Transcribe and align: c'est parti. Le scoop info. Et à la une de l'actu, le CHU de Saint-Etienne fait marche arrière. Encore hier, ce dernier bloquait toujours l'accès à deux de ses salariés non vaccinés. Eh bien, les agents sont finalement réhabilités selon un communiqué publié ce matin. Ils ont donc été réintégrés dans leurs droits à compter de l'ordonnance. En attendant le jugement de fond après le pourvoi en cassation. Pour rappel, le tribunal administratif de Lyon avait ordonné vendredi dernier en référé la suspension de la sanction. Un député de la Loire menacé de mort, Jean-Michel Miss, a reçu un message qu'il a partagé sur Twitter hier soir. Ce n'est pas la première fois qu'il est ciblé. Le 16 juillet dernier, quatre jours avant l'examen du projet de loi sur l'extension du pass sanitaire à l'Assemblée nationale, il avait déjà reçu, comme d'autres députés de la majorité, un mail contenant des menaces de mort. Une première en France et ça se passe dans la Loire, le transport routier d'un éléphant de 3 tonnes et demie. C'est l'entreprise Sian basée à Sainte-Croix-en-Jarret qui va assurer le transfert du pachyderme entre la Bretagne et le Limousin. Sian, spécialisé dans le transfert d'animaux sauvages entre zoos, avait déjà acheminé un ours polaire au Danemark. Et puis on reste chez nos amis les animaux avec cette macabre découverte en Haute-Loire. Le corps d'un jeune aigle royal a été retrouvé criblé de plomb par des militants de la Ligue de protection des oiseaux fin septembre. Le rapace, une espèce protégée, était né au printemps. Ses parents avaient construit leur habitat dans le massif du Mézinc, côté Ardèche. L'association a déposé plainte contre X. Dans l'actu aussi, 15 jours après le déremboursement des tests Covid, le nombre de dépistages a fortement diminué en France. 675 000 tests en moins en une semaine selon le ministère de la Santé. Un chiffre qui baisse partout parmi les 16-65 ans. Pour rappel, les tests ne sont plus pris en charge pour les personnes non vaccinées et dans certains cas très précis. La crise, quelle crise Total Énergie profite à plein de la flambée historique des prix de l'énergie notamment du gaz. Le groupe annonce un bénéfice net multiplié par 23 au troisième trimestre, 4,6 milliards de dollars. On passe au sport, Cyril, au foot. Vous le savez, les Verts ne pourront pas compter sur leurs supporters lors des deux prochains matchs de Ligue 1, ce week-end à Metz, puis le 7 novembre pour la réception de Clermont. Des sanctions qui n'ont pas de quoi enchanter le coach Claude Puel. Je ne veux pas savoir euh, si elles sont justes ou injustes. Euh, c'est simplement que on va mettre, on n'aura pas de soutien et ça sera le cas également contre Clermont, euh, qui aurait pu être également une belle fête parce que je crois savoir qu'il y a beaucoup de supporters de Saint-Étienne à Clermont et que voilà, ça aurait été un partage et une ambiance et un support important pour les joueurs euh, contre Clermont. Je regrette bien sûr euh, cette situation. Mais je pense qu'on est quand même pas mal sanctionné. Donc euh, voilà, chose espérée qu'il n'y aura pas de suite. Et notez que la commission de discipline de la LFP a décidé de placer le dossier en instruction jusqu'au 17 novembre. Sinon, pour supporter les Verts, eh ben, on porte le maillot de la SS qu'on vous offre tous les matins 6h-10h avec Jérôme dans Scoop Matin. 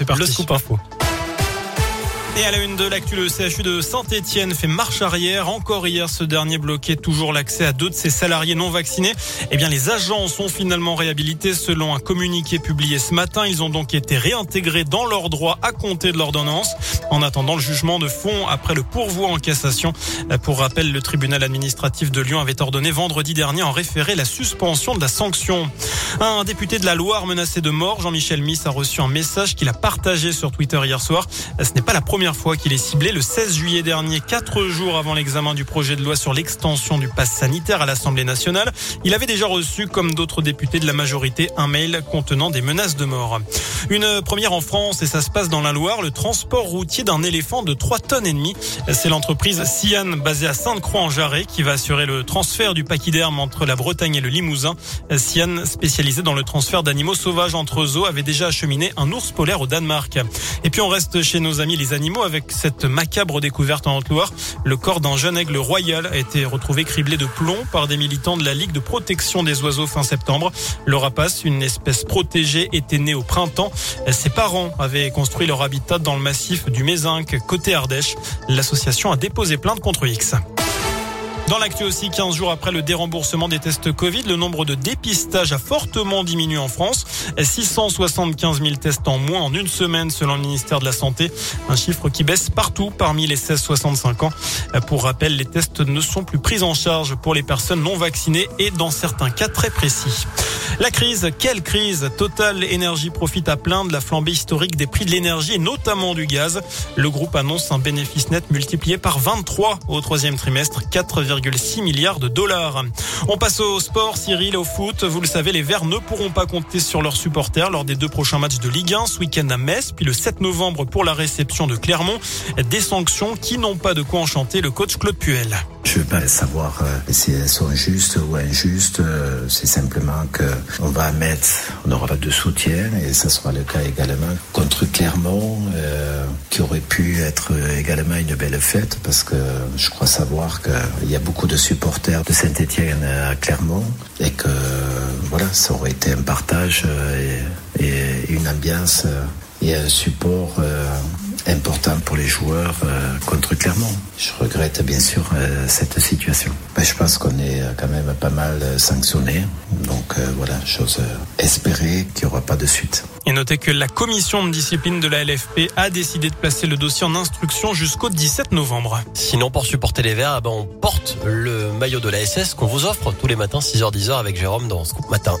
c'est 0.00 0.06
parti. 0.06 0.22
Le 0.22 0.26
scoop 0.26 0.50
info. 0.50 0.78
Et 2.36 2.44
à 2.44 2.52
la 2.52 2.58
une 2.58 2.76
de 2.76 2.84
l'actu, 2.84 3.16
le 3.16 3.28
CHU 3.28 3.62
de 3.62 3.80
Saint-Etienne 3.80 4.54
fait 4.54 4.68
marche 4.68 5.02
arrière. 5.02 5.48
Encore 5.48 5.86
hier, 5.86 6.08
ce 6.08 6.24
dernier 6.24 6.58
bloquait 6.58 6.96
toujours 6.96 7.32
l'accès 7.32 7.66
à 7.66 7.72
deux 7.72 7.90
de 7.90 7.94
ses 7.94 8.08
salariés 8.08 8.54
non 8.54 8.70
vaccinés. 8.70 9.12
Eh 9.50 9.56
bien, 9.56 9.68
les 9.68 9.90
agents 9.90 10.26
sont 10.28 10.48
finalement 10.48 10.94
réhabilités 10.94 11.54
selon 11.54 11.94
un 11.94 11.98
communiqué 11.98 12.58
publié 12.58 12.98
ce 12.98 13.12
matin. 13.12 13.46
Ils 13.46 13.62
ont 13.62 13.68
donc 13.68 13.94
été 13.94 14.16
réintégrés 14.16 14.84
dans 14.84 15.06
leurs 15.06 15.28
droits 15.28 15.58
à 15.60 15.72
compter 15.72 16.12
de 16.12 16.18
l'ordonnance. 16.18 16.70
En 17.10 17.22
attendant 17.22 17.56
le 17.56 17.60
jugement 17.60 17.98
de 17.98 18.08
fond 18.08 18.46
après 18.48 18.74
le 18.74 18.84
pourvoi 18.84 19.28
en 19.28 19.38
cassation. 19.38 19.92
Pour 20.42 20.60
rappel, 20.60 20.92
le 20.92 21.02
tribunal 21.02 21.42
administratif 21.42 22.10
de 22.10 22.20
Lyon 22.22 22.40
avait 22.40 22.62
ordonné 22.62 22.90
vendredi 22.90 23.34
dernier 23.34 23.64
en 23.64 23.72
référé 23.72 24.14
la 24.14 24.24
suspension 24.24 24.94
de 24.94 25.00
la 25.00 25.08
sanction. 25.08 25.70
Un 26.20 26.44
député 26.44 26.78
de 26.78 26.86
la 26.86 26.94
Loire 26.94 27.26
menacé 27.26 27.60
de 27.60 27.70
mort, 27.70 28.00
Jean-Michel 28.00 28.40
Miss, 28.40 28.66
a 28.66 28.70
reçu 28.70 29.00
un 29.00 29.08
message 29.08 29.56
qu'il 29.56 29.68
a 29.68 29.74
partagé 29.74 30.32
sur 30.32 30.52
Twitter 30.52 30.80
hier 30.84 31.00
soir. 31.00 31.26
Ce 31.60 31.72
n'est 31.74 31.82
pas 31.82 31.92
la 31.92 32.00
première 32.00 32.19
fois 32.28 32.56
qu'il 32.56 32.72
est 32.72 32.78
ciblé. 32.78 33.12
Le 33.12 33.22
16 33.22 33.54
juillet 33.54 33.82
dernier, 33.82 34.20
quatre 34.20 34.66
jours 34.66 34.98
avant 34.98 35.14
l'examen 35.14 35.54
du 35.54 35.64
projet 35.64 35.96
de 35.96 36.04
loi 36.04 36.16
sur 36.16 36.34
l'extension 36.34 36.98
du 36.98 37.08
pass 37.08 37.32
sanitaire 37.32 37.80
à 37.80 37.86
l'Assemblée 37.86 38.24
nationale, 38.24 38.72
il 39.04 39.14
avait 39.14 39.26
déjà 39.26 39.46
reçu, 39.46 39.86
comme 39.86 40.14
d'autres 40.14 40.42
députés 40.42 40.80
de 40.80 40.86
la 40.86 40.92
majorité, 40.92 41.48
un 41.56 41.66
mail 41.66 42.02
contenant 42.10 42.50
des 42.50 42.60
menaces 42.60 42.96
de 42.96 43.06
mort. 43.06 43.40
Une 43.88 44.20
première 44.22 44.52
en 44.52 44.60
France 44.60 45.00
et 45.00 45.06
ça 45.06 45.22
se 45.22 45.30
passe 45.30 45.48
dans 45.48 45.62
la 45.62 45.72
Loire, 45.72 46.02
le 46.02 46.10
transport 46.10 46.66
routier 46.66 47.04
d'un 47.04 47.22
éléphant 47.22 47.62
de 47.62 47.72
3 47.72 47.98
tonnes 48.00 48.26
et 48.26 48.34
demie. 48.34 48.54
C'est 48.92 49.08
l'entreprise 49.08 49.62
Sian 49.64 50.18
basée 50.18 50.46
à 50.46 50.54
Sainte-Croix-en-Jarret 50.54 51.46
qui 51.46 51.62
va 51.62 51.72
assurer 51.72 52.04
le 52.04 52.22
transfert 52.24 52.74
du 52.74 52.84
pachyderme 52.84 53.40
entre 53.40 53.64
la 53.64 53.76
Bretagne 53.76 54.16
et 54.16 54.20
le 54.20 54.28
Limousin. 54.28 54.74
Sian, 55.16 55.64
spécialisé 55.64 56.20
dans 56.20 56.34
le 56.34 56.42
transfert 56.42 56.82
d'animaux 56.82 57.14
sauvages 57.14 57.54
entre 57.54 57.86
zoos, 57.86 58.04
avait 58.04 58.22
déjà 58.22 58.48
acheminé 58.48 58.92
un 58.98 59.10
ours 59.10 59.32
polaire 59.32 59.62
au 59.62 59.66
Danemark. 59.66 60.18
Et 60.64 60.70
puis 60.70 60.82
on 60.82 60.88
reste 60.88 61.22
chez 61.22 61.40
nos 61.40 61.60
amis 61.60 61.76
les 61.76 61.94
animaux 61.94 62.09
avec 62.18 62.50
cette 62.50 62.84
macabre 62.84 63.40
découverte 63.40 63.86
en 63.86 63.96
Haute-Loire. 63.96 64.32
Le 64.64 64.76
corps 64.76 65.00
d'un 65.00 65.16
jeune 65.16 65.38
aigle 65.38 65.56
royal 65.56 66.06
a 66.06 66.16
été 66.16 66.44
retrouvé 66.44 66.84
criblé 66.84 67.16
de 67.16 67.26
plomb 67.26 67.56
par 67.72 67.86
des 67.86 67.96
militants 67.96 68.36
de 68.36 68.44
la 68.44 68.52
Ligue 68.52 68.72
de 68.72 68.80
protection 68.80 69.42
des 69.42 69.62
oiseaux 69.62 69.86
fin 69.86 70.02
septembre. 70.02 70.52
Le 70.84 70.96
rapace, 70.96 71.44
une 71.44 71.62
espèce 71.62 72.04
protégée, 72.04 72.68
était 72.72 72.98
né 72.98 73.14
au 73.14 73.22
printemps. 73.22 73.72
Ses 74.10 74.30
parents 74.30 74.70
avaient 74.78 75.10
construit 75.10 75.46
leur 75.46 75.62
habitat 75.62 75.98
dans 75.98 76.16
le 76.16 76.22
massif 76.22 76.68
du 76.68 76.82
Mézinc, 76.82 77.38
côté 77.46 77.74
Ardèche. 77.74 78.16
L'association 78.48 79.12
a 79.12 79.16
déposé 79.16 79.56
plainte 79.56 79.80
contre 79.80 80.06
X. 80.06 80.34
Dans 81.50 81.58
l'actu 81.58 81.82
aussi, 81.82 82.10
15 82.10 82.36
jours 82.36 82.52
après 82.52 82.70
le 82.70 82.80
déremboursement 82.80 83.48
des 83.48 83.58
tests 83.58 83.90
Covid, 83.90 84.22
le 84.22 84.36
nombre 84.36 84.64
de 84.64 84.76
dépistages 84.76 85.52
a 85.52 85.58
fortement 85.58 86.22
diminué 86.22 86.58
en 86.58 86.68
France. 86.68 87.04
675 87.42 88.62
000 88.62 88.76
tests 88.76 89.08
en 89.08 89.18
moins 89.18 89.40
en 89.40 89.52
une 89.52 89.66
semaine 89.66 90.10
selon 90.10 90.36
le 90.36 90.42
ministère 90.42 90.78
de 90.78 90.84
la 90.84 90.92
Santé. 90.92 91.32
Un 91.68 91.74
chiffre 91.74 92.08
qui 92.08 92.22
baisse 92.22 92.50
partout 92.50 92.92
parmi 92.96 93.26
les 93.26 93.34
16-65 93.34 94.26
ans. 94.26 94.30
Pour 94.86 95.02
rappel, 95.02 95.34
les 95.34 95.44
tests 95.44 95.80
ne 95.80 96.00
sont 96.00 96.22
plus 96.22 96.38
pris 96.38 96.62
en 96.62 96.72
charge 96.72 97.16
pour 97.16 97.34
les 97.34 97.42
personnes 97.42 97.82
non 97.82 97.96
vaccinées 97.96 98.46
et 98.60 98.70
dans 98.70 98.92
certains 98.92 99.30
cas 99.30 99.48
très 99.48 99.70
précis. 99.70 100.26
La 100.80 100.90
crise, 100.90 101.30
quelle 101.38 101.60
crise 101.60 102.10
Total 102.16 102.64
Énergie 102.64 103.10
profite 103.10 103.50
à 103.50 103.58
plein 103.58 103.84
de 103.84 103.92
la 103.92 104.00
flambée 104.00 104.32
historique 104.32 104.76
des 104.76 104.86
prix 104.86 105.04
de 105.04 105.10
l'énergie 105.10 105.58
notamment 105.58 106.14
du 106.14 106.24
gaz. 106.24 106.62
Le 106.96 107.10
groupe 107.10 107.36
annonce 107.36 107.70
un 107.70 107.78
bénéfice 107.78 108.30
net 108.30 108.50
multiplié 108.50 108.96
par 108.96 109.18
23 109.18 109.78
au 109.88 110.00
troisième 110.00 110.36
trimestre, 110.36 110.80
4,6 110.90 111.82
milliards 111.82 112.18
de 112.18 112.28
dollars. 112.28 112.82
On 113.28 113.36
passe 113.36 113.60
au 113.60 113.78
sport, 113.78 114.16
Cyril, 114.16 114.56
au 114.56 114.64
foot. 114.64 115.04
Vous 115.04 115.20
le 115.20 115.26
savez, 115.26 115.52
les 115.52 115.60
Verts 115.60 115.84
ne 115.84 115.98
pourront 115.98 116.30
pas 116.30 116.46
compter 116.46 116.80
sur 116.80 117.02
leurs 117.02 117.16
supporters 117.16 117.68
lors 117.68 117.84
des 117.84 117.94
deux 117.94 118.08
prochains 118.08 118.38
matchs 118.38 118.58
de 118.58 118.70
Ligue 118.70 118.94
1, 118.94 119.04
ce 119.04 119.18
week-end 119.18 119.50
à 119.50 119.58
Metz, 119.58 119.92
puis 119.94 120.06
le 120.06 120.14
7 120.14 120.40
novembre 120.40 120.86
pour 120.86 121.04
la 121.04 121.12
réception 121.12 121.66
de 121.66 121.76
Clermont. 121.76 122.18
Des 122.70 122.80
sanctions 122.80 123.36
qui 123.36 123.58
n'ont 123.58 123.76
pas 123.76 123.92
de 123.92 124.00
quoi 124.00 124.20
enchanter 124.20 124.62
le 124.62 124.70
coach 124.70 124.96
Claude 124.96 125.18
Puel. 125.18 125.54
Je 125.90 125.98
ne 125.98 126.04
veux 126.04 126.08
pas 126.08 126.28
savoir 126.28 126.82
euh, 126.82 126.98
si 127.10 127.32
elles 127.32 127.48
sont 127.48 127.72
justes 127.72 128.16
ou 128.16 128.36
injustes. 128.36 129.00
Euh, 129.00 129.48
c'est 129.48 129.66
simplement 129.66 130.24
que 130.30 130.44
on 130.78 130.86
va 130.86 131.10
mettre, 131.10 131.48
on 131.84 131.88
n'aura 131.88 132.06
pas 132.06 132.14
de 132.14 132.30
soutien 132.30 132.92
et 133.02 133.12
ça 133.12 133.28
sera 133.28 133.50
le 133.50 133.62
cas 133.64 133.80
également 133.82 134.36
contre 134.52 134.84
Clermont, 134.84 135.58
euh, 135.74 136.24
qui 136.48 136.62
aurait 136.62 136.78
pu 136.78 137.20
être 137.20 137.50
également 137.76 138.14
une 138.14 138.36
belle 138.36 138.60
fête 138.60 139.00
parce 139.02 139.24
que 139.24 139.34
je 139.76 139.90
crois 139.90 140.06
savoir 140.06 140.62
qu'il 140.62 141.10
y 141.10 141.16
a 141.16 141.18
beaucoup 141.18 141.48
de 141.48 141.56
supporters 141.56 142.22
de 142.22 142.32
Saint-Étienne 142.32 143.02
à 143.02 143.34
Clermont 143.34 143.84
et 144.20 144.30
que 144.30 144.48
voilà, 145.28 145.46
ça 145.50 145.74
aurait 145.74 145.90
été 145.90 146.12
un 146.12 146.22
partage 146.22 146.84
et 147.80 148.32
une 148.32 148.46
ambiance 148.46 149.06
et 149.60 149.74
un 149.74 149.88
support 149.88 150.54
important 151.50 151.98
pour 152.04 152.16
les 152.16 152.26
joueurs 152.26 152.74
euh, 152.84 153.18
contre 153.26 153.54
Clermont. 153.54 153.92
Je 154.18 154.30
regrette 154.38 154.82
bien 154.84 155.00
sûr 155.00 155.22
euh, 155.34 155.64
cette 155.68 155.98
situation. 155.98 156.52
Mais 156.76 156.84
je 156.84 156.94
pense 156.94 157.18
qu'on 157.18 157.38
est 157.38 157.62
quand 157.76 157.88
même 157.88 158.14
pas 158.18 158.30
mal 158.30 158.78
sanctionné. 158.78 159.44
Donc 159.84 160.14
euh, 160.18 160.26
voilà, 160.36 160.54
chose 160.64 160.98
espérée 161.38 162.06
qu'il 162.14 162.26
n'y 162.26 162.32
aura 162.32 162.40
pas 162.40 162.56
de 162.56 162.66
suite. 162.66 163.04
Et 163.26 163.32
notez 163.32 163.58
que 163.58 163.70
la 163.70 163.88
commission 163.88 164.46
de 164.46 164.50
discipline 164.50 165.00
de 165.00 165.08
la 165.08 165.24
LFP 165.24 165.70
a 165.76 165.90
décidé 165.90 166.30
de 166.30 166.34
placer 166.34 166.66
le 166.66 166.76
dossier 166.76 167.06
en 167.06 167.14
instruction 167.14 167.74
jusqu'au 167.74 168.08
17 168.08 168.52
novembre. 168.52 169.00
Sinon, 169.14 169.50
pour 169.50 169.66
supporter 169.66 170.02
les 170.02 170.14
Verts, 170.14 170.36
eh 170.38 170.42
ben, 170.42 170.50
on 170.50 170.64
porte 170.64 171.18
le 171.24 171.72
maillot 171.72 172.00
de 172.00 172.08
la 172.08 172.24
SS 172.24 172.54
qu'on 172.54 172.66
vous 172.66 172.86
offre 172.86 173.12
tous 173.12 173.26
les 173.26 173.36
matins 173.36 173.60
6h-10h 173.60 174.18
avec 174.18 174.36
Jérôme 174.36 174.68
dans 174.68 174.84
Scoop 174.84 175.10
Matin. 175.10 175.36